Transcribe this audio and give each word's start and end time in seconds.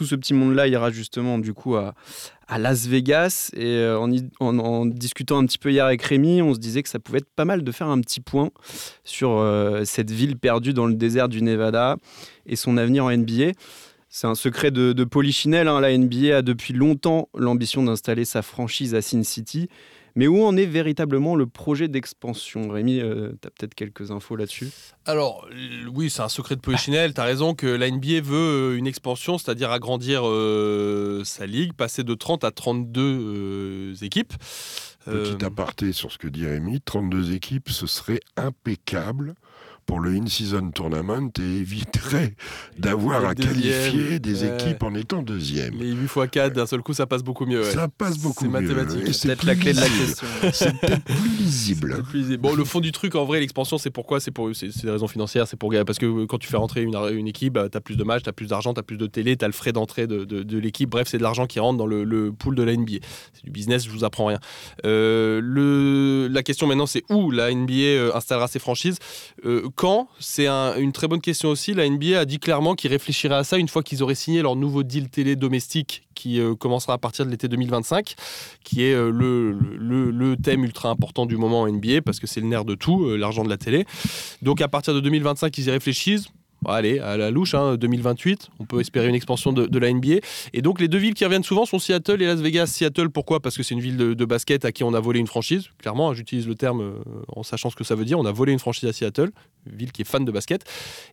tout 0.00 0.06
ce 0.06 0.14
petit 0.14 0.32
monde-là 0.32 0.66
ira 0.66 0.90
justement 0.90 1.38
du 1.38 1.52
coup 1.52 1.76
à, 1.76 1.92
Las 2.56 2.86
Vegas. 2.86 3.50
Et 3.54 3.66
euh, 3.66 3.98
en, 4.40 4.86
discutant 4.86 5.36
un 5.36 5.44
petit 5.44 5.58
peu 5.58 5.70
hier 5.70 5.84
avec 5.84 6.00
Rémi, 6.00 6.40
on 6.40 6.54
se 6.54 6.58
disait 6.58 6.82
que 6.82 6.88
ça 6.88 6.98
pouvait 6.98 7.18
être 7.18 7.28
pas 7.36 7.44
mal 7.44 7.62
de 7.62 7.70
faire 7.70 7.88
un 7.88 8.00
petit 8.00 8.20
point 8.20 8.50
sur 9.04 9.32
euh, 9.32 9.84
cette 9.84 10.10
ville 10.10 10.38
perdue 10.38 10.72
dans 10.72 10.86
le 10.86 10.94
désert 10.94 11.28
du 11.28 11.42
Nevada 11.42 11.98
et 12.46 12.56
son 12.56 12.78
avenir 12.78 13.04
en 13.04 13.14
NBA. 13.14 13.52
C'est 14.08 14.26
un 14.26 14.34
secret 14.34 14.70
de, 14.70 14.94
de 14.94 15.04
Polichinelle. 15.04 15.68
Hein. 15.68 15.82
La 15.82 15.96
NBA 15.96 16.38
a 16.38 16.40
depuis 16.42 16.72
longtemps 16.72 17.28
l'ambition 17.36 17.82
d'installer 17.82 18.24
sa 18.24 18.40
franchise 18.40 18.94
à 18.94 19.02
Sin 19.02 19.22
City. 19.22 19.68
Mais 20.20 20.26
où 20.26 20.44
en 20.44 20.54
est 20.54 20.66
véritablement 20.66 21.34
le 21.34 21.46
projet 21.46 21.88
d'expansion? 21.88 22.68
Rémi, 22.68 23.00
euh, 23.00 23.32
tu 23.40 23.48
as 23.48 23.50
peut-être 23.50 23.74
quelques 23.74 24.10
infos 24.10 24.36
là-dessus? 24.36 24.68
Alors, 25.06 25.48
oui, 25.94 26.10
c'est 26.10 26.20
un 26.20 26.28
secret 26.28 26.56
de 26.56 26.60
Polichinelle. 26.60 27.14
tu 27.14 27.22
as 27.22 27.24
raison 27.24 27.54
que 27.54 27.66
la 27.66 27.90
NBA 27.90 28.20
veut 28.22 28.34
euh, 28.74 28.76
une 28.76 28.86
expansion, 28.86 29.38
c'est-à-dire 29.38 29.70
agrandir 29.70 30.20
euh, 30.26 31.22
sa 31.24 31.46
ligue, 31.46 31.72
passer 31.72 32.04
de 32.04 32.12
30 32.12 32.44
à 32.44 32.50
32 32.50 34.04
équipes. 34.04 34.34
Petit 35.06 35.42
aparté 35.42 35.94
sur 35.94 36.12
ce 36.12 36.18
que 36.18 36.28
dit 36.28 36.44
Rémi, 36.44 36.82
32 36.82 37.32
équipes, 37.32 37.70
ce 37.70 37.86
serait 37.86 38.20
impeccable 38.36 39.36
pour 39.90 39.98
le 39.98 40.12
in-season 40.12 40.70
tournament 40.70 41.32
et 41.40 41.42
éviterait 41.42 42.34
d'avoir 42.78 43.24
à 43.24 43.34
qualifier 43.34 44.20
des 44.20 44.44
équipes 44.44 44.84
en 44.84 44.94
étant 44.94 45.20
deuxième. 45.20 45.74
Les 45.74 45.90
8 45.90 46.04
x 46.04 46.14
4, 46.30 46.52
d'un 46.52 46.66
seul 46.66 46.80
coup, 46.80 46.92
ça 46.92 47.06
passe 47.06 47.24
beaucoup 47.24 47.44
mieux. 47.44 47.64
Ça 47.64 47.88
passe 47.88 48.16
beaucoup 48.18 48.44
mieux. 48.44 48.68
C'est 48.68 48.74
mathématique. 48.74 49.12
C'est 49.12 49.26
peut-être 49.26 49.46
la 49.46 49.56
clé 49.56 49.72
de 49.72 49.80
la 49.80 49.88
question. 49.88 50.26
C'est 50.52 50.78
peut-être 50.78 51.02
plus 51.02 51.28
lisible. 51.38 52.04
Bon, 52.38 52.54
le 52.54 52.64
fond 52.64 52.78
du 52.78 52.92
truc, 52.92 53.16
en 53.16 53.24
vrai, 53.24 53.40
l'expansion, 53.40 53.78
c'est 53.78 53.90
pourquoi? 53.90 54.20
C'est 54.20 54.30
pour 54.30 54.50
c'est 54.54 54.68
des 54.84 54.90
raisons 54.90 55.08
financières. 55.08 55.48
C'est 55.48 55.56
pour 55.56 55.74
parce 55.84 55.98
que 55.98 56.24
quand 56.26 56.38
tu 56.38 56.46
fais 56.46 56.56
rentrer 56.56 56.82
une, 56.82 56.94
une 56.94 57.26
équipe, 57.26 57.54
bah, 57.54 57.68
tu 57.68 57.76
as 57.76 57.80
plus 57.80 57.96
de 57.96 58.04
matchs, 58.04 58.22
tu 58.22 58.28
as 58.28 58.32
plus 58.32 58.46
d'argent, 58.46 58.72
tu 58.72 58.78
as 58.78 58.84
plus 58.84 58.96
de 58.96 59.06
télé, 59.06 59.36
tu 59.36 59.44
as 59.44 59.48
le 59.48 59.52
frais 59.52 59.72
d'entrée 59.72 60.06
de, 60.06 60.24
de, 60.24 60.58
l'équipe. 60.58 60.88
Bref, 60.88 61.08
c'est 61.10 61.18
de 61.18 61.24
l'argent 61.24 61.46
qui 61.46 61.58
rentre 61.58 61.78
dans 61.78 61.86
le, 61.86 62.04
le, 62.04 62.30
pool 62.30 62.54
de 62.54 62.62
la 62.62 62.76
NBA. 62.76 62.98
C'est 63.32 63.44
du 63.44 63.50
business, 63.50 63.84
je 63.84 63.90
vous 63.90 64.04
apprends 64.04 64.26
rien. 64.26 64.38
Euh, 64.84 65.40
le, 65.42 66.28
la 66.30 66.44
question 66.44 66.68
maintenant, 66.68 66.86
c'est 66.86 67.02
où 67.10 67.32
la 67.32 67.52
NBA 67.52 67.72
euh, 67.72 68.14
installera 68.14 68.46
ses 68.46 68.60
franchises? 68.60 68.98
Euh, 69.44 69.68
C'est 70.18 70.46
un 70.46 70.76
une 70.76 70.92
très 70.92 71.08
bonne 71.08 71.22
question 71.22 71.48
aussi. 71.48 71.72
La 71.72 71.88
NBA 71.88 72.20
a 72.20 72.24
dit 72.26 72.38
clairement 72.38 72.74
qu'ils 72.74 72.90
réfléchiraient 72.90 73.36
à 73.36 73.44
ça 73.44 73.56
une 73.56 73.68
fois 73.68 73.82
qu'ils 73.82 74.02
auraient 74.02 74.14
signé 74.14 74.42
leur 74.42 74.54
nouveau 74.54 74.82
deal 74.82 75.08
télé 75.08 75.36
domestique 75.36 76.02
qui 76.14 76.38
euh, 76.38 76.54
commencera 76.54 76.92
à 76.92 76.98
partir 76.98 77.24
de 77.24 77.30
l'été 77.30 77.48
2025, 77.48 78.14
qui 78.62 78.84
est 78.84 78.92
euh, 78.92 79.10
le, 79.10 79.52
le, 79.52 80.36
thème 80.36 80.64
ultra 80.64 80.90
important 80.90 81.24
du 81.24 81.38
moment 81.38 81.62
en 81.62 81.72
NBA 81.72 82.02
parce 82.02 82.20
que 82.20 82.26
c'est 82.26 82.40
le 82.40 82.46
nerf 82.46 82.66
de 82.66 82.74
tout, 82.74 83.06
euh, 83.06 83.16
l'argent 83.16 83.42
de 83.42 83.48
la 83.48 83.56
télé. 83.56 83.86
Donc 84.42 84.60
à 84.60 84.68
partir 84.68 84.92
de 84.92 85.00
2025, 85.00 85.56
ils 85.56 85.68
y 85.68 85.70
réfléchissent 85.70 86.28
allez, 86.66 86.98
à 86.98 87.16
la 87.16 87.30
louche, 87.30 87.52
2028, 87.52 88.48
hein, 88.50 88.54
on 88.58 88.64
peut 88.64 88.80
espérer 88.80 89.08
une 89.08 89.14
expansion 89.14 89.52
de, 89.52 89.78
la 89.78 89.92
NBA. 89.92 90.16
Et 90.52 90.62
donc 90.62 90.80
les 90.80 90.88
deux 90.88 90.98
villes 90.98 91.14
qui 91.14 91.24
reviennent 91.24 91.42
souvent 91.42 91.64
sont 91.64 91.78
Seattle 91.78 92.22
et 92.22 92.26
Las 92.26 92.40
Vegas. 92.40 92.66
Seattle, 92.66 93.10
pourquoi? 93.10 93.40
Parce 93.40 93.56
que 93.56 93.62
c'est 93.62 93.74
une 93.74 93.80
ville 93.80 93.96
de, 93.96 94.24
basket 94.24 94.64
à 94.64 94.72
qui 94.72 94.84
on 94.84 94.94
a 94.94 95.00
volé 95.00 95.18
une 95.18 95.26
franchise. 95.26 95.68
Clairement, 95.78 96.10
hein, 96.10 96.14
j'utilise 96.14 96.46
le 96.46 96.54
terme 96.54 96.80
euh, 96.82 96.92
en 97.28 97.42
sachant 97.42 97.70
ce 97.70 97.76
que 97.76 97.84
ça 97.84 97.94
veut 97.94 98.04
dire. 98.04 98.18
On 98.18 98.26
a 98.26 98.32
volé 98.32 98.52
une 98.52 98.58
franchise 98.58 98.88
à 98.88 98.92
Seattle, 98.92 99.30
ville 99.66 99.92
qui 99.92 100.02
est 100.02 100.04
fan 100.04 100.24
de 100.24 100.30
basket. 100.30 100.64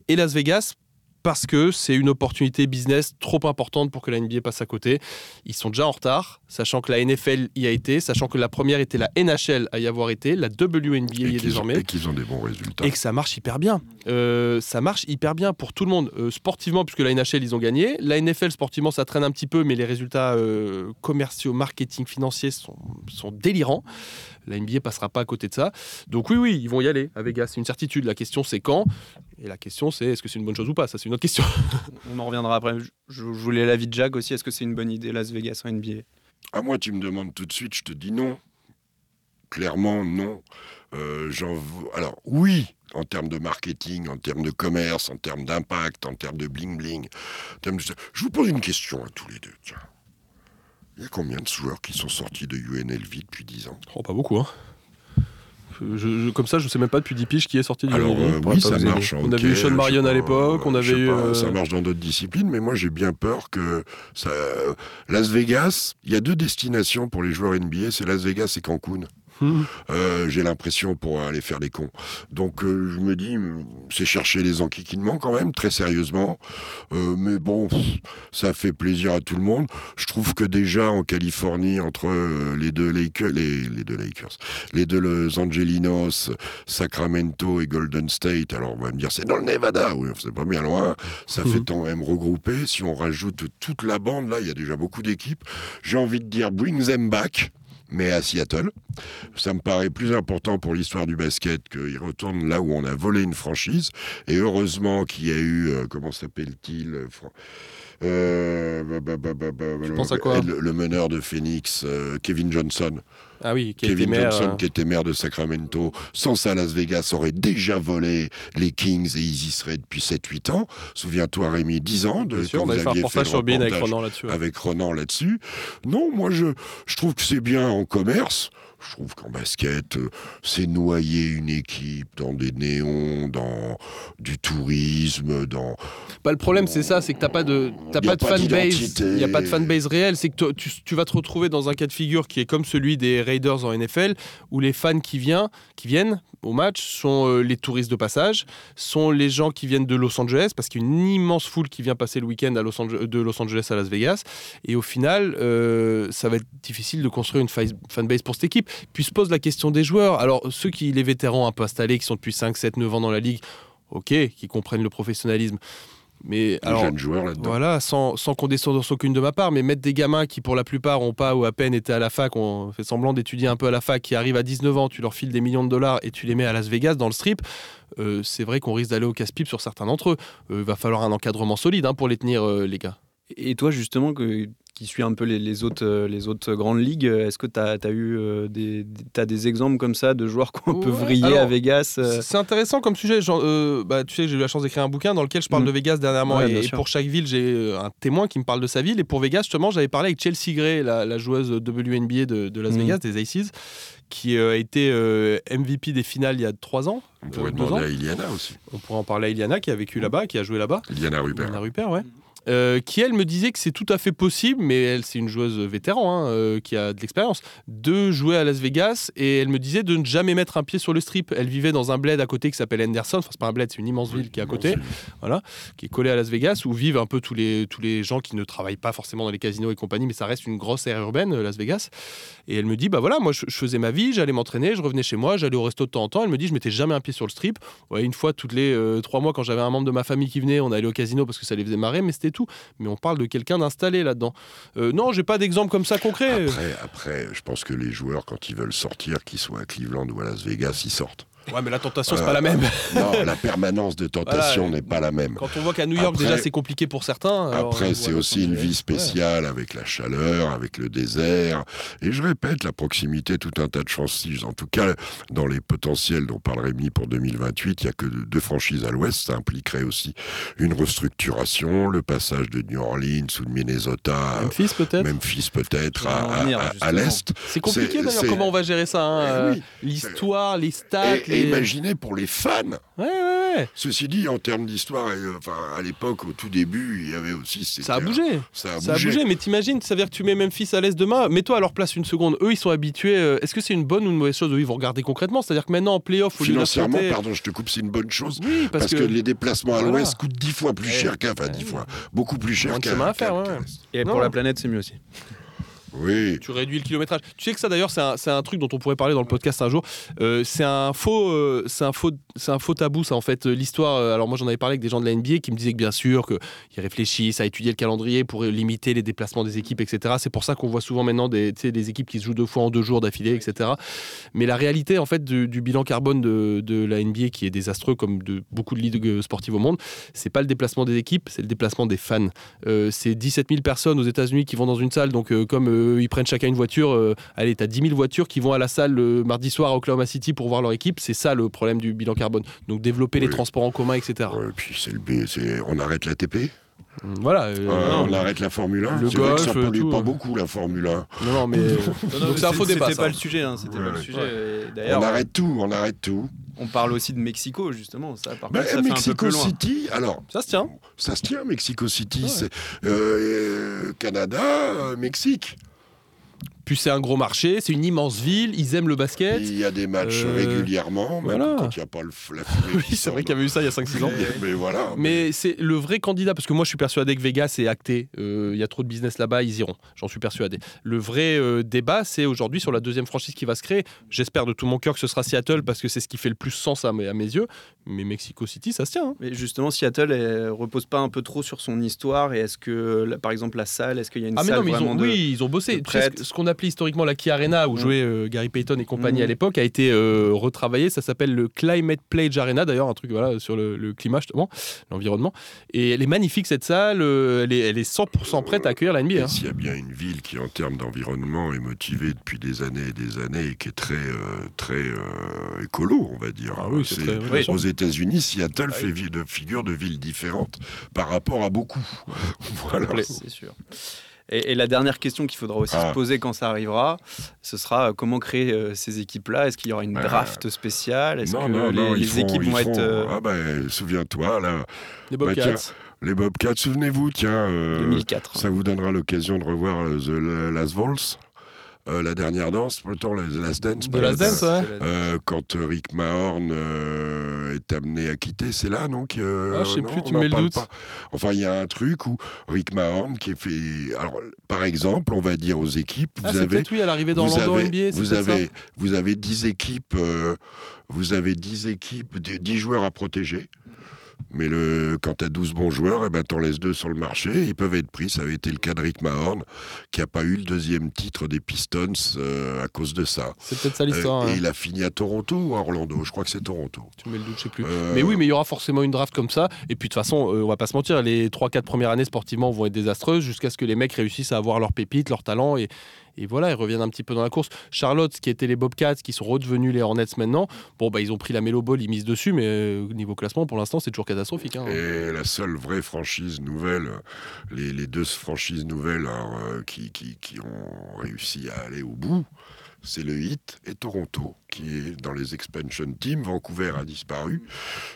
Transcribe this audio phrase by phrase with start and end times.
[0.06, 0.74] Et Las Vegas,
[1.22, 5.00] parce que c'est une opportunité business trop importante pour que la NBA passe à côté.
[5.44, 8.48] Ils sont déjà en retard, sachant que la NFL y a été, sachant que la
[8.48, 11.78] première était la NHL à y avoir été, la WNBA y est désormais.
[11.78, 12.86] et qu'ils ont des bons résultats.
[12.86, 13.80] Et que ça marche hyper bien.
[14.06, 16.10] Euh, ça marche hyper bien pour tout le monde.
[16.16, 17.96] Euh, sportivement, puisque la NHL, ils ont gagné.
[18.00, 22.50] La NFL, sportivement, ça traîne un petit peu, mais les résultats euh, commerciaux, marketing, financiers
[22.50, 22.76] sont,
[23.08, 23.82] sont délirants.
[24.48, 25.72] La NBA passera pas à côté de ça.
[26.06, 27.48] Donc oui, oui, ils vont y aller à Vegas.
[27.48, 28.04] C'est une certitude.
[28.04, 28.84] La question, c'est quand?
[29.42, 30.86] Et la question, c'est est-ce que c'est une bonne chose ou pas?
[30.86, 31.44] Ça, c'est une autre question.
[32.12, 32.76] On en reviendra après.
[33.08, 34.34] Je, voulais l'avis de Jack aussi.
[34.34, 36.02] Est-ce que c'est une bonne idée, Las Vegas en NBA
[36.52, 38.38] À moi, tu me demandes tout de suite, je te dis non.
[39.50, 40.42] Clairement, non.
[40.94, 41.30] Euh,
[41.94, 46.36] Alors, oui, en termes de marketing, en termes de commerce, en termes d'impact, en termes
[46.36, 47.08] de bling-bling.
[47.64, 49.54] Je vous pose une question à tous les deux.
[49.62, 49.78] Tiens.
[50.98, 53.78] Il y a combien de joueurs qui sont sortis de UNLV depuis 10 ans?
[53.94, 54.46] Oh, Pas beaucoup, hein.
[56.34, 58.40] comme ça, je sais même pas depuis 10 piges qui est sorti du Alors, euh,
[58.44, 59.14] oui, ça marche.
[59.14, 61.06] On avait eu Sean Marion à l'époque, on avait eu.
[61.34, 64.30] Ça euh, marche dans d'autres disciplines, mais moi j'ai bien peur que ça.
[65.08, 68.60] Las Vegas, il y a deux destinations pour les joueurs NBA, c'est Las Vegas et
[68.60, 69.06] Cancun.
[69.90, 71.90] Euh, j'ai l'impression pour aller faire les cons.
[72.32, 73.36] Donc euh, je me dis,
[73.90, 76.38] c'est chercher les enquiquinements quand même, très sérieusement.
[76.92, 77.68] Euh, mais bon,
[78.32, 79.66] ça fait plaisir à tout le monde.
[79.96, 82.08] Je trouve que déjà en Californie, entre
[82.56, 84.36] les deux Lakers, les, deux Lakers,
[84.72, 86.30] les deux Los Angelinos,
[86.66, 90.34] Sacramento et Golden State, alors on va me dire c'est dans le Nevada, oui, c'est
[90.34, 90.96] pas bien loin.
[91.26, 92.66] Ça fait quand même regrouper.
[92.66, 95.44] Si on rajoute toute la bande, là, il y a déjà beaucoup d'équipes.
[95.82, 97.52] J'ai envie de dire bring them back
[97.90, 98.70] mais à Seattle.
[99.36, 102.94] Ça me paraît plus important pour l'histoire du basket qu'il retourne là où on a
[102.94, 103.90] volé une franchise.
[104.26, 107.06] Et heureusement qu'il y a eu, euh, comment s'appelle-t-il
[108.04, 113.00] euh, bah, bah, bah, le, meneur de Phoenix, euh, Kevin Johnson.
[113.42, 115.92] Ah oui, Kevin Johnson, qui était maire de Sacramento.
[116.12, 120.50] Sans ça, Las Vegas aurait déjà volé les Kings et ils y seraient depuis 7-8
[120.52, 120.66] ans.
[120.94, 124.30] Souviens-toi, Rémi, 10 ans de sûr, on avait fait un reportage sur avec Ronan là-dessus.
[124.30, 125.40] Avec Ronan là-dessus.
[125.86, 126.46] Non, moi, je,
[126.86, 128.50] je trouve que c'est bien en commerce.
[128.80, 130.08] Je trouve qu'en basket, euh,
[130.42, 133.76] c'est noyer une équipe dans des néons, dans
[134.20, 135.74] du tourisme, dans.
[136.22, 138.94] Bah, le problème, c'est ça, c'est que t'as pas de, t'as pas, de fanbase.
[139.00, 140.16] Il n'y a pas de fanbase réelle.
[140.16, 142.64] C'est que tu, tu, vas te retrouver dans un cas de figure qui est comme
[142.64, 144.14] celui des Raiders en NFL,
[144.52, 148.46] où les fans qui, viennent, qui viennent au match sont euh, les touristes de passage,
[148.76, 151.68] sont les gens qui viennent de Los Angeles, parce qu'il y a une immense foule
[151.68, 154.22] qui vient passer le week-end à Los de Los Angeles à Las Vegas.
[154.64, 158.67] Et au final, euh, ça va être difficile de construire une fanbase pour cette équipe.
[158.92, 160.20] Puis se pose la question des joueurs.
[160.20, 163.00] Alors, ceux qui, les vétérans un peu installés, qui sont depuis 5, 7, 9 ans
[163.00, 163.40] dans la ligue,
[163.90, 165.58] ok, qui comprennent le professionnalisme.
[166.24, 166.84] Mais alors,
[167.44, 170.64] voilà, sans, sans condescendance aucune de ma part, mais mettre des gamins qui pour la
[170.64, 173.56] plupart ont pas ou à peine été à la fac, ont fait semblant d'étudier un
[173.56, 175.68] peu à la fac, qui arrivent à 19 ans, tu leur files des millions de
[175.68, 177.40] dollars et tu les mets à Las Vegas dans le strip,
[177.98, 180.16] euh, c'est vrai qu'on risque d'aller au casse-pipe sur certains d'entre eux.
[180.50, 182.98] Il euh, va falloir un encadrement solide hein, pour les tenir, euh, les gars.
[183.36, 187.36] Et toi, justement, que, qui suit un peu les, autres, les autres grandes ligues, est-ce
[187.36, 188.86] que tu as, eu des,
[189.16, 192.96] as des exemples comme ça de joueurs qu'on peut vriller à Vegas C'est intéressant comme
[192.96, 193.20] sujet.
[193.20, 193.42] Genre,
[193.84, 195.66] bah, tu sais, j'ai eu la chance d'écrire un bouquin dans lequel je parle mm.
[195.66, 196.40] de Vegas dernièrement.
[196.40, 198.98] et, pour chaque ville, j'ai un témoin qui me parle de sa ville.
[198.98, 202.72] Et pour Vegas, justement, j'avais parlé avec Chelsea Gray, la, joueuse WNBA de, de Las
[202.72, 202.78] mm.
[202.78, 203.50] Vegas, des Aces
[204.08, 207.02] qui euh, a été euh, MVP des finales il y a trois ans.
[207.22, 208.56] On pourrait euh, demander à Iliana aussi.
[208.72, 210.82] On pourrait en parler à Iliana qui a vécu là-bas, qui a joué là-bas.
[210.90, 211.46] Iliana Rupert.
[211.46, 212.02] Iliana Rupert, ouais.
[212.48, 215.28] Euh, qui elle me disait que c'est tout à fait possible, mais elle c'est une
[215.28, 219.48] joueuse vétéran hein, euh, qui a de l'expérience, de jouer à Las Vegas et elle
[219.48, 221.34] me disait de ne jamais mettre un pied sur le strip.
[221.36, 223.70] Elle vivait dans un bled à côté qui s'appelle Henderson, enfin c'est pas un bled,
[223.70, 224.76] c'est une immense ville qui est à côté,
[225.20, 225.42] voilà,
[225.76, 228.20] qui est collée à Las Vegas où vivent un peu tous les, tous les gens
[228.20, 230.86] qui ne travaillent pas forcément dans les casinos et compagnie, mais ça reste une grosse
[230.86, 231.90] aire urbaine, euh, Las Vegas.
[232.46, 235.02] Et elle me dit bah voilà, moi je, faisais ma vie, j'allais m'entraîner, je revenais
[235.02, 236.22] chez moi, j'allais au resto de temps en temps.
[236.24, 237.58] Elle me dit je mettais jamais un pied sur le strip.
[237.90, 240.40] Ouais, une fois toutes les trois mois quand j'avais un membre de ma famille qui
[240.40, 242.30] venait, on allait au casino parce que ça les faisait marrer, mais c'était
[242.78, 244.34] Mais on parle de quelqu'un d'installé là-dedans.
[244.76, 246.46] Euh, non, j'ai pas d'exemple comme ça concret.
[246.46, 250.06] Après, après, je pense que les joueurs, quand ils veulent sortir, qu'ils soient à Cleveland
[250.08, 251.26] ou à Las Vegas, ils sortent.
[251.52, 252.60] Ouais, mais la tentation, c'est pas la même.
[252.94, 255.34] non, la permanence de tentation n'est pas la même.
[255.34, 257.50] Quand on voit qu'à New York, déjà, c'est compliqué pour certains.
[257.50, 261.64] Après, c'est aussi une vie spéciale avec la chaleur, avec le désert.
[262.02, 264.44] Et je répète, la proximité, tout un tas de franchises.
[264.44, 264.94] En tout cas,
[265.30, 268.90] dans les potentiels dont parle Rémi pour 2028, il n'y a que deux franchises à
[268.90, 269.26] l'ouest.
[269.26, 270.14] Ça impliquerait aussi
[270.58, 274.40] une restructuration, le passage de New Orleans ou de Minnesota.
[274.42, 275.04] Memphis, peut-être?
[275.04, 277.32] Memphis, peut-être, à, l'est.
[277.46, 279.02] C'est compliqué d'ailleurs, comment on va gérer ça.
[279.02, 281.16] Hein, eh euh, L'histoire, les stats.
[281.42, 282.62] Les imaginez pour les fans.
[282.96, 287.10] Ouais, ouais, Ceci dit, en termes d'histoire, euh, enfin, à l'époque, au tout début, il
[287.10, 287.64] y avait aussi.
[287.64, 288.40] Ça a bougé.
[288.52, 289.24] Ça a, bougé.
[289.24, 291.28] Mais t'imagines, ça veut dire que tu mets Memphis à l'aise demain.
[291.28, 292.36] Mets-toi à leur place une seconde.
[292.40, 293.16] Eux, ils sont habitués.
[293.16, 294.50] Euh, est-ce que c'est une bonne ou une mauvaise chose?
[294.58, 295.42] Ils vont regarder concrètement.
[295.42, 298.40] C'est-à-dire que maintenant, en playoff, financièrement, pardon, je te coupe, c'est une bonne chose.
[298.44, 299.02] Oui, parce, que...
[299.02, 302.54] les déplacements à l'ouest coûtent dix fois plus cher qu'à, enfin, dix fois, beaucoup plus
[302.54, 302.94] cher qu'à.
[303.92, 304.94] Et pour la planète, c'est mieux aussi.
[305.94, 306.38] Oui.
[306.40, 307.20] Tu réduis le kilométrage.
[307.36, 309.62] Tu sais que ça d'ailleurs, c'est un, truc dont on pourrait parler dans le podcast
[309.62, 309.82] un jour.
[310.20, 313.46] Euh, c'est un faux, euh, c'est un faux, c'est un faux tabou, ça en fait.
[313.46, 313.96] L'histoire.
[313.96, 315.72] Euh, alors moi, j'en avais parlé avec des gens de la NBA qui me disaient
[315.72, 319.80] que bien sûr qu'ils réfléchissent à étudier le calendrier pour limiter les déplacements des équipes,
[319.80, 320.16] etc.
[320.18, 322.64] C'est pour ça qu'on voit souvent maintenant des, des équipes qui se jouent deux fois
[322.64, 323.70] en deux jours d'affilée, etc.
[324.34, 327.94] Mais la réalité en fait du, bilan carbone de, de, la NBA qui est désastreux
[327.94, 329.78] comme de beaucoup de ligues sportives au monde,
[330.14, 332.28] c'est pas le déplacement des équipes, c'est le déplacement des fans.
[332.90, 336.26] c'est 17 000 personnes aux États-Unis qui vont dans une salle, donc comme ils prennent
[336.26, 336.92] chacun une voiture.
[336.92, 339.72] Euh, allez, tu as 10 000 voitures qui vont à la salle le mardi soir
[339.72, 341.00] à Oklahoma City pour voir leur équipe.
[341.00, 342.42] C'est ça le problème du bilan carbone.
[342.66, 344.30] Donc développer les transports en commun, etc.
[344.56, 345.00] puis c'est le
[345.66, 346.50] on arrête la TP
[347.20, 347.44] voilà.
[347.44, 349.00] Euh, on arrête la Formule 1.
[349.00, 351.06] Le golf, ça pollue pas beaucoup la Formule 1.
[351.24, 351.58] Non, non, mais
[352.36, 352.86] c'est un faux débat.
[352.86, 353.42] C'était pas le sujet.
[353.42, 354.66] Hein, c'était pas le sujet.
[354.96, 355.56] On arrête tout.
[355.58, 356.28] On arrête tout.
[356.60, 358.16] On parle aussi de Mexico justement.
[358.16, 359.88] Ça, par bah, ça Mexico fait un peu City.
[359.92, 360.68] Alors, ça se tient.
[360.96, 361.44] Ça se tient.
[361.44, 362.50] Mexico City, c'est
[362.84, 364.40] euh, Canada,
[364.98, 365.56] Mexique.
[366.68, 369.40] Puis c'est un gros marché, c'est une immense ville, ils aiment le basket.
[369.40, 372.42] Il y a des matchs euh, régulièrement, même quand il n'y a pas le, la
[372.74, 374.10] Oui, c'est vrai qu'il y avait eu ça il y a 5-6 ans.
[374.42, 374.92] Mais, voilà.
[374.98, 378.10] Mais, c'est le vrai candidat, parce que moi je suis persuadé que Vegas est acté.
[378.18, 379.76] Euh, il y a trop de business là-bas, ils iront.
[379.96, 380.58] J'en suis persuadé.
[380.82, 383.84] Le vrai euh, débat, c'est aujourd'hui sur la deuxième franchise qui va se créer.
[384.10, 386.28] J'espère de tout mon cœur que ce sera Seattle, parce que c'est ce qui fait
[386.28, 387.46] le plus sens à mes, à mes yeux.
[387.86, 389.06] Mais Mexico City, ça se tient.
[389.06, 389.14] Hein.
[389.20, 392.34] Mais justement, Seattle ne repose pas un peu trop sur son histoire.
[392.34, 394.72] Et est-ce que, par exemple, la salle, est-ce qu'il y a une ah, salle mais
[394.72, 395.82] non, Oui, ils ont bossé.
[395.88, 399.28] ce qu'on historiquement la Kia Arena où jouait euh, Gary Payton et compagnie à mm.
[399.28, 400.90] l'époque a été euh, retravaillé.
[400.90, 404.48] Ça s'appelle le Climate Pledge Arena, d'ailleurs, un truc voilà, sur le, climat, justement,
[404.90, 405.32] l'environnement.
[405.72, 407.00] Et elle est magnifique, cette salle.
[407.00, 409.24] Euh, elle, est, elle, est, 100% prête à accueillir la NBA.
[409.24, 409.28] Hein.
[409.28, 412.88] S'il y a bien une ville qui, en termes d'environnement, est motivée depuis des années
[412.88, 413.96] et des années et qui est très,
[414.56, 414.82] très
[415.62, 416.54] écolo, on va dire.
[416.58, 416.84] Ah oui,
[417.48, 420.58] Aux États-Unis, Seattle ah fait de figure de ville différente
[420.94, 421.84] par rapport à beaucoup.
[422.68, 422.88] voilà.
[423.02, 423.54] C'est sûr.
[424.30, 426.98] Et, la dernière question qu'il faudra aussi se poser quand ça arrivera,
[427.42, 429.46] ce sera euh, comment créer euh, ces équipes-là?
[429.46, 431.20] Est-ce qu'il y aura une draft spéciale?
[431.20, 432.78] Est-ce que les, équipes vont, être.
[432.78, 434.64] Euh, ah ben, souviens-toi, là.
[435.10, 435.72] Les bah, Bobcats.
[436.02, 437.48] les Bobcats, souvenez-vous, tiens.
[437.48, 438.36] 2004.
[438.36, 441.16] Ça vous donnera l'occasion de revoir The Last Vols.
[441.88, 443.88] Euh, la dernière danse, plutôt la Last Dance.
[443.88, 444.62] De Last Dance, ouais.
[444.82, 449.82] Euh, quand Rick Mahorn euh, est amené à quitter, c'est là, non ah, Je sais
[449.82, 450.58] plus, tu mets le doute.
[451.12, 452.18] Enfin, il y a un truc où
[452.48, 453.94] Rick Mahorn qui est fait.
[453.98, 456.62] Alors, par exemple, on va dire aux équipes, ah, vous avez.
[456.70, 459.96] oui, à l'arrivée dans vous avez, NBA, vous avez, vous avez 10 équipes,
[460.90, 463.48] vous avez 10 équipes, 10 joueurs à protéger.
[464.30, 466.94] Mais le, quand tu as 12 bons joueurs, eh ben, t'en laisses deux sur le
[466.94, 467.30] marché.
[467.46, 468.10] Ils peuvent être pris.
[468.10, 469.42] Ça avait été le cas de Rick Mahorn,
[469.90, 473.32] qui n'a pas eu le deuxième titre des Pistons euh, à cause de ça.
[473.38, 474.24] C'est peut-être ça l'histoire.
[474.24, 474.34] Euh, et hein.
[474.36, 476.04] il a fini à Toronto ou à Orlando?
[476.04, 476.82] Je crois que c'est Toronto.
[477.02, 477.64] Tu mets le doute, je sais plus.
[477.66, 479.48] Euh, Mais oui, mais il y aura forcément une draft comme ça.
[479.68, 482.50] Et puis de toute façon, on va pas se mentir, les 3-4 premières années sportivement
[482.50, 485.56] vont être désastreuses jusqu'à ce que les mecs réussissent à avoir leur pépite, leur talent
[485.56, 485.68] et,
[486.18, 487.48] et voilà, ils reviennent un petit peu dans la course.
[487.70, 490.48] Charlotte, qui étaient les Bobcats, qui sont redevenus les Hornets maintenant,
[490.78, 493.46] bon, bah, ils ont pris la Melo Ball, ils misent dessus, mais euh, niveau classement,
[493.46, 494.56] pour l'instant, c'est toujours catastrophique.
[494.56, 494.66] hein.
[494.66, 496.88] Et la seule vraie franchise nouvelle,
[497.50, 499.90] les, deux franchises nouvelles euh, qui
[500.40, 502.24] ont réussi à aller au bout,
[502.82, 506.22] c'est le Heat et Toronto, qui est dans les expansion teams.
[506.22, 507.42] Vancouver a disparu.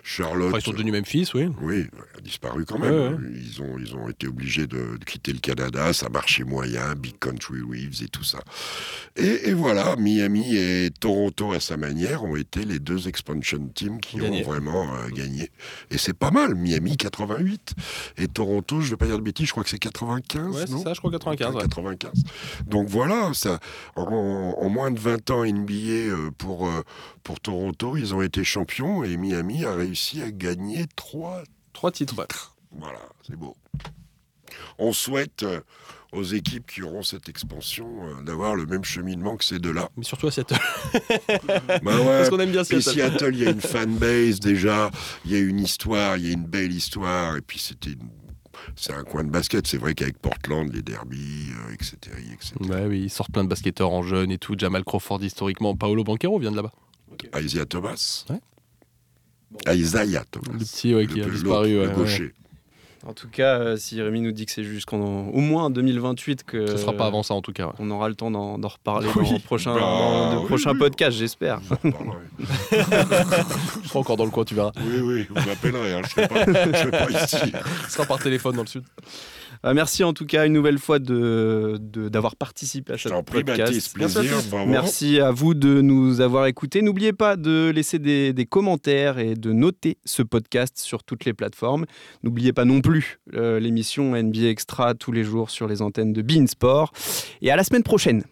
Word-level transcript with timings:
Charlotte. 0.02 0.48
Enfin, 0.48 0.58
ils 0.58 0.64
sont 0.64 0.72
devenus 0.72 0.92
Memphis, 0.92 1.30
oui. 1.34 1.48
Oui, 1.60 1.86
a 2.16 2.20
disparu 2.20 2.64
quand 2.64 2.78
même. 2.78 2.92
Ouais, 2.92 3.08
ouais. 3.10 3.32
Ils, 3.42 3.62
ont, 3.62 3.78
ils 3.78 3.94
ont 3.94 4.08
été 4.08 4.26
obligés 4.26 4.66
de, 4.66 4.96
de 4.98 5.04
quitter 5.04 5.32
le 5.32 5.38
Canada, 5.38 5.92
ça 5.92 6.08
marchait 6.08 6.44
moyen, 6.44 6.94
Big 6.94 7.18
Country 7.18 7.60
Reeves 7.62 8.02
et 8.02 8.08
tout 8.08 8.24
ça. 8.24 8.40
Et, 9.16 9.48
et 9.50 9.52
voilà, 9.54 9.96
Miami 9.96 10.56
et 10.56 10.90
Toronto, 11.00 11.52
à 11.52 11.60
sa 11.60 11.76
manière, 11.76 12.24
ont 12.24 12.36
été 12.36 12.64
les 12.64 12.78
deux 12.78 13.08
expansion 13.08 13.66
teams 13.74 14.00
qui 14.00 14.18
Gagné. 14.18 14.40
ont 14.44 14.50
vraiment 14.50 14.94
euh, 14.94 15.08
gagné. 15.08 15.50
Et 15.90 15.98
c'est 15.98 16.12
pas 16.16 16.30
mal, 16.30 16.54
Miami 16.54 16.96
88. 16.96 17.74
Et 18.18 18.28
Toronto, 18.28 18.80
je 18.80 18.90
vais 18.90 18.96
pas 18.96 19.06
dire 19.06 19.18
de 19.18 19.22
bêtises, 19.22 19.46
je 19.46 19.52
crois 19.52 19.64
que 19.64 19.70
c'est 19.70 19.78
95, 19.78 20.54
Ouais, 20.54 20.64
c'est 20.66 20.78
ça, 20.82 20.92
je 20.94 20.98
crois 20.98 21.10
95. 21.10 21.54
ouais. 21.54 21.62
95. 21.62 22.10
Donc 22.66 22.88
voilà, 22.88 23.30
ça, 23.34 23.58
en 23.96 24.68
moins 24.72 24.90
de 24.90 24.98
20 24.98 25.30
ans 25.30 25.44
NBA 25.44 25.72
euh, 25.74 26.30
pour, 26.36 26.66
euh, 26.68 26.82
pour 27.22 27.38
Toronto, 27.40 27.96
ils 27.96 28.14
ont 28.14 28.22
été 28.22 28.42
champions 28.44 29.04
et 29.04 29.16
Miami 29.16 29.64
a 29.64 29.74
réussi 29.74 30.22
à 30.22 30.30
gagner 30.30 30.86
trois 30.96 31.42
Trois 31.72 31.90
titres. 31.92 32.14
voilà, 32.72 32.98
c'est 33.26 33.36
beau. 33.36 33.56
On 34.78 34.92
souhaite 34.92 35.42
euh, 35.42 35.60
aux 36.12 36.22
équipes 36.24 36.66
qui 36.70 36.82
auront 36.82 37.02
cette 37.02 37.28
expansion 37.30 37.88
euh, 38.06 38.22
d'avoir 38.22 38.54
le 38.54 38.66
même 38.66 38.84
cheminement 38.84 39.36
que 39.36 39.44
ces 39.44 39.58
deux-là. 39.58 39.88
Mais 39.96 40.04
surtout 40.04 40.26
à 40.26 40.30
Seattle. 40.30 40.58
Bah 41.82 41.96
ouais, 41.98 42.04
Parce 42.04 42.28
qu'on 42.30 42.40
aime 42.40 42.50
bien 42.50 42.64
Seattle. 42.64 42.82
Seattle, 42.82 43.30
il 43.34 43.40
y 43.42 43.46
a 43.46 43.50
une 43.50 43.60
fanbase 43.60 44.40
déjà, 44.40 44.90
il 45.24 45.32
y 45.32 45.36
a 45.36 45.38
une 45.38 45.60
histoire, 45.60 46.16
il 46.18 46.26
y 46.26 46.30
a 46.30 46.32
une 46.32 46.44
belle 46.46 46.72
histoire, 46.72 47.36
et 47.36 47.40
puis 47.40 47.58
c'était 47.58 47.92
une- 47.92 48.10
C'est 48.76 48.92
un 48.92 49.04
coin 49.04 49.24
de 49.24 49.30
basket, 49.30 49.66
c'est 49.66 49.78
vrai 49.78 49.94
qu'avec 49.94 50.18
Portland, 50.18 50.72
les 50.72 50.82
derbies, 50.82 51.50
euh, 51.68 51.74
etc., 51.74 51.96
etc. 52.32 52.54
Ouais, 52.60 52.86
oui, 52.86 53.02
ils 53.04 53.10
sortent 53.10 53.32
plein 53.32 53.44
de 53.44 53.48
basketteurs 53.48 53.90
en 53.90 54.02
jeunes 54.02 54.30
et 54.30 54.38
tout. 54.38 54.54
Jamal 54.56 54.84
Crawford 54.84 55.22
historiquement. 55.22 55.76
Paolo 55.76 56.04
Banquero 56.04 56.38
vient 56.38 56.50
de 56.50 56.56
là-bas. 56.56 56.72
Isaiah 57.38 57.66
Thomas. 57.66 58.24
Ouais. 58.30 59.76
Isaiah 59.76 60.24
Thomas. 60.30 60.52
Le 60.52 60.58
petit 60.58 60.94
ouais, 60.94 61.06
qui 61.06 61.20
a 61.20 61.28
disparu. 61.28 61.74
le 61.74 61.90
gaucher. 61.90 62.32
En 63.04 63.14
tout 63.14 63.26
cas, 63.28 63.58
euh, 63.58 63.76
si 63.76 64.00
Rémi 64.00 64.20
nous 64.20 64.30
dit 64.30 64.46
que 64.46 64.52
c'est 64.52 64.62
jusqu'en 64.62 65.00
au 65.00 65.40
moins 65.40 65.70
2028 65.70 66.44
que 66.44 66.66
Ce 66.68 66.76
sera 66.76 66.92
pas 66.92 67.06
avant 67.06 67.22
ça 67.24 67.34
en 67.34 67.42
tout 67.42 67.52
cas. 67.52 67.66
ouais. 67.66 67.72
on 67.80 67.90
aura 67.90 68.08
le 68.08 68.14
temps 68.14 68.30
d'en 68.30 68.58
d'en 68.58 68.68
reparler 68.68 69.08
Oui. 69.16 69.26
dans 69.28 69.32
le 69.34 69.38
prochain, 69.40 69.74
Bah, 69.74 69.80
dans 69.80 70.44
oui, 70.44 70.62
oui. 70.64 70.78
podcasts, 70.78 71.16
j'espère. 71.18 71.60
Je 71.82 71.90
serai 73.88 73.98
encore 73.98 74.16
dans 74.16 74.24
le 74.24 74.30
coin, 74.30 74.44
tu 74.44 74.54
verras. 74.54 74.72
oui, 74.80 75.00
oui, 75.00 75.26
vous 75.28 75.34
m'appellerez, 75.34 75.94
hein, 75.94 76.02
je 76.16 76.20
ne 76.20 76.26
serai 76.76 76.90
pas 76.90 77.10
ici. 77.10 77.36
Ce 77.86 77.90
sera 77.92 78.04
par 78.06 78.18
téléphone 78.20 78.54
dans 78.56 78.62
le 78.62 78.68
sud. 78.68 78.84
Euh, 79.64 79.74
merci 79.74 80.02
en 80.02 80.12
tout 80.12 80.26
cas 80.26 80.44
une 80.46 80.52
nouvelle 80.52 80.78
fois 80.78 80.98
de 80.98 81.78
de- 81.80 82.08
d'avoir 82.08 82.34
participé 82.36 82.94
à 82.94 82.98
ce 82.98 83.08
podcast. 83.22 83.94
Plaisir, 83.94 84.22
bravo. 84.50 84.70
Merci 84.70 85.20
à 85.20 85.30
vous 85.30 85.54
de 85.54 85.80
nous 85.80 86.20
avoir 86.20 86.46
écoutés. 86.46 86.82
N'oubliez 86.82 87.12
pas 87.12 87.36
de 87.36 87.70
laisser 87.74 87.98
des, 88.00 88.32
des 88.32 88.44
commentaires 88.46 89.18
et 89.20 89.34
de 89.34 89.52
noter 89.52 89.98
ce 90.04 90.22
podcast 90.22 90.78
sur 90.78 91.04
toutes 91.04 91.24
les 91.24 91.32
plateformes. 91.32 91.86
N'oubliez 92.24 92.52
pas 92.52 92.64
non 92.64 92.80
plus 92.80 93.20
euh, 93.34 93.60
l'émission 93.60 94.20
NBA 94.20 94.48
Extra 94.48 94.94
tous 94.94 95.12
les 95.12 95.22
jours 95.22 95.50
sur 95.50 95.68
les 95.68 95.80
antennes 95.80 96.12
de 96.12 96.22
Beansport. 96.22 96.92
Et 97.40 97.50
à 97.52 97.56
la 97.56 97.62
semaine 97.62 97.84
prochaine. 97.84 98.24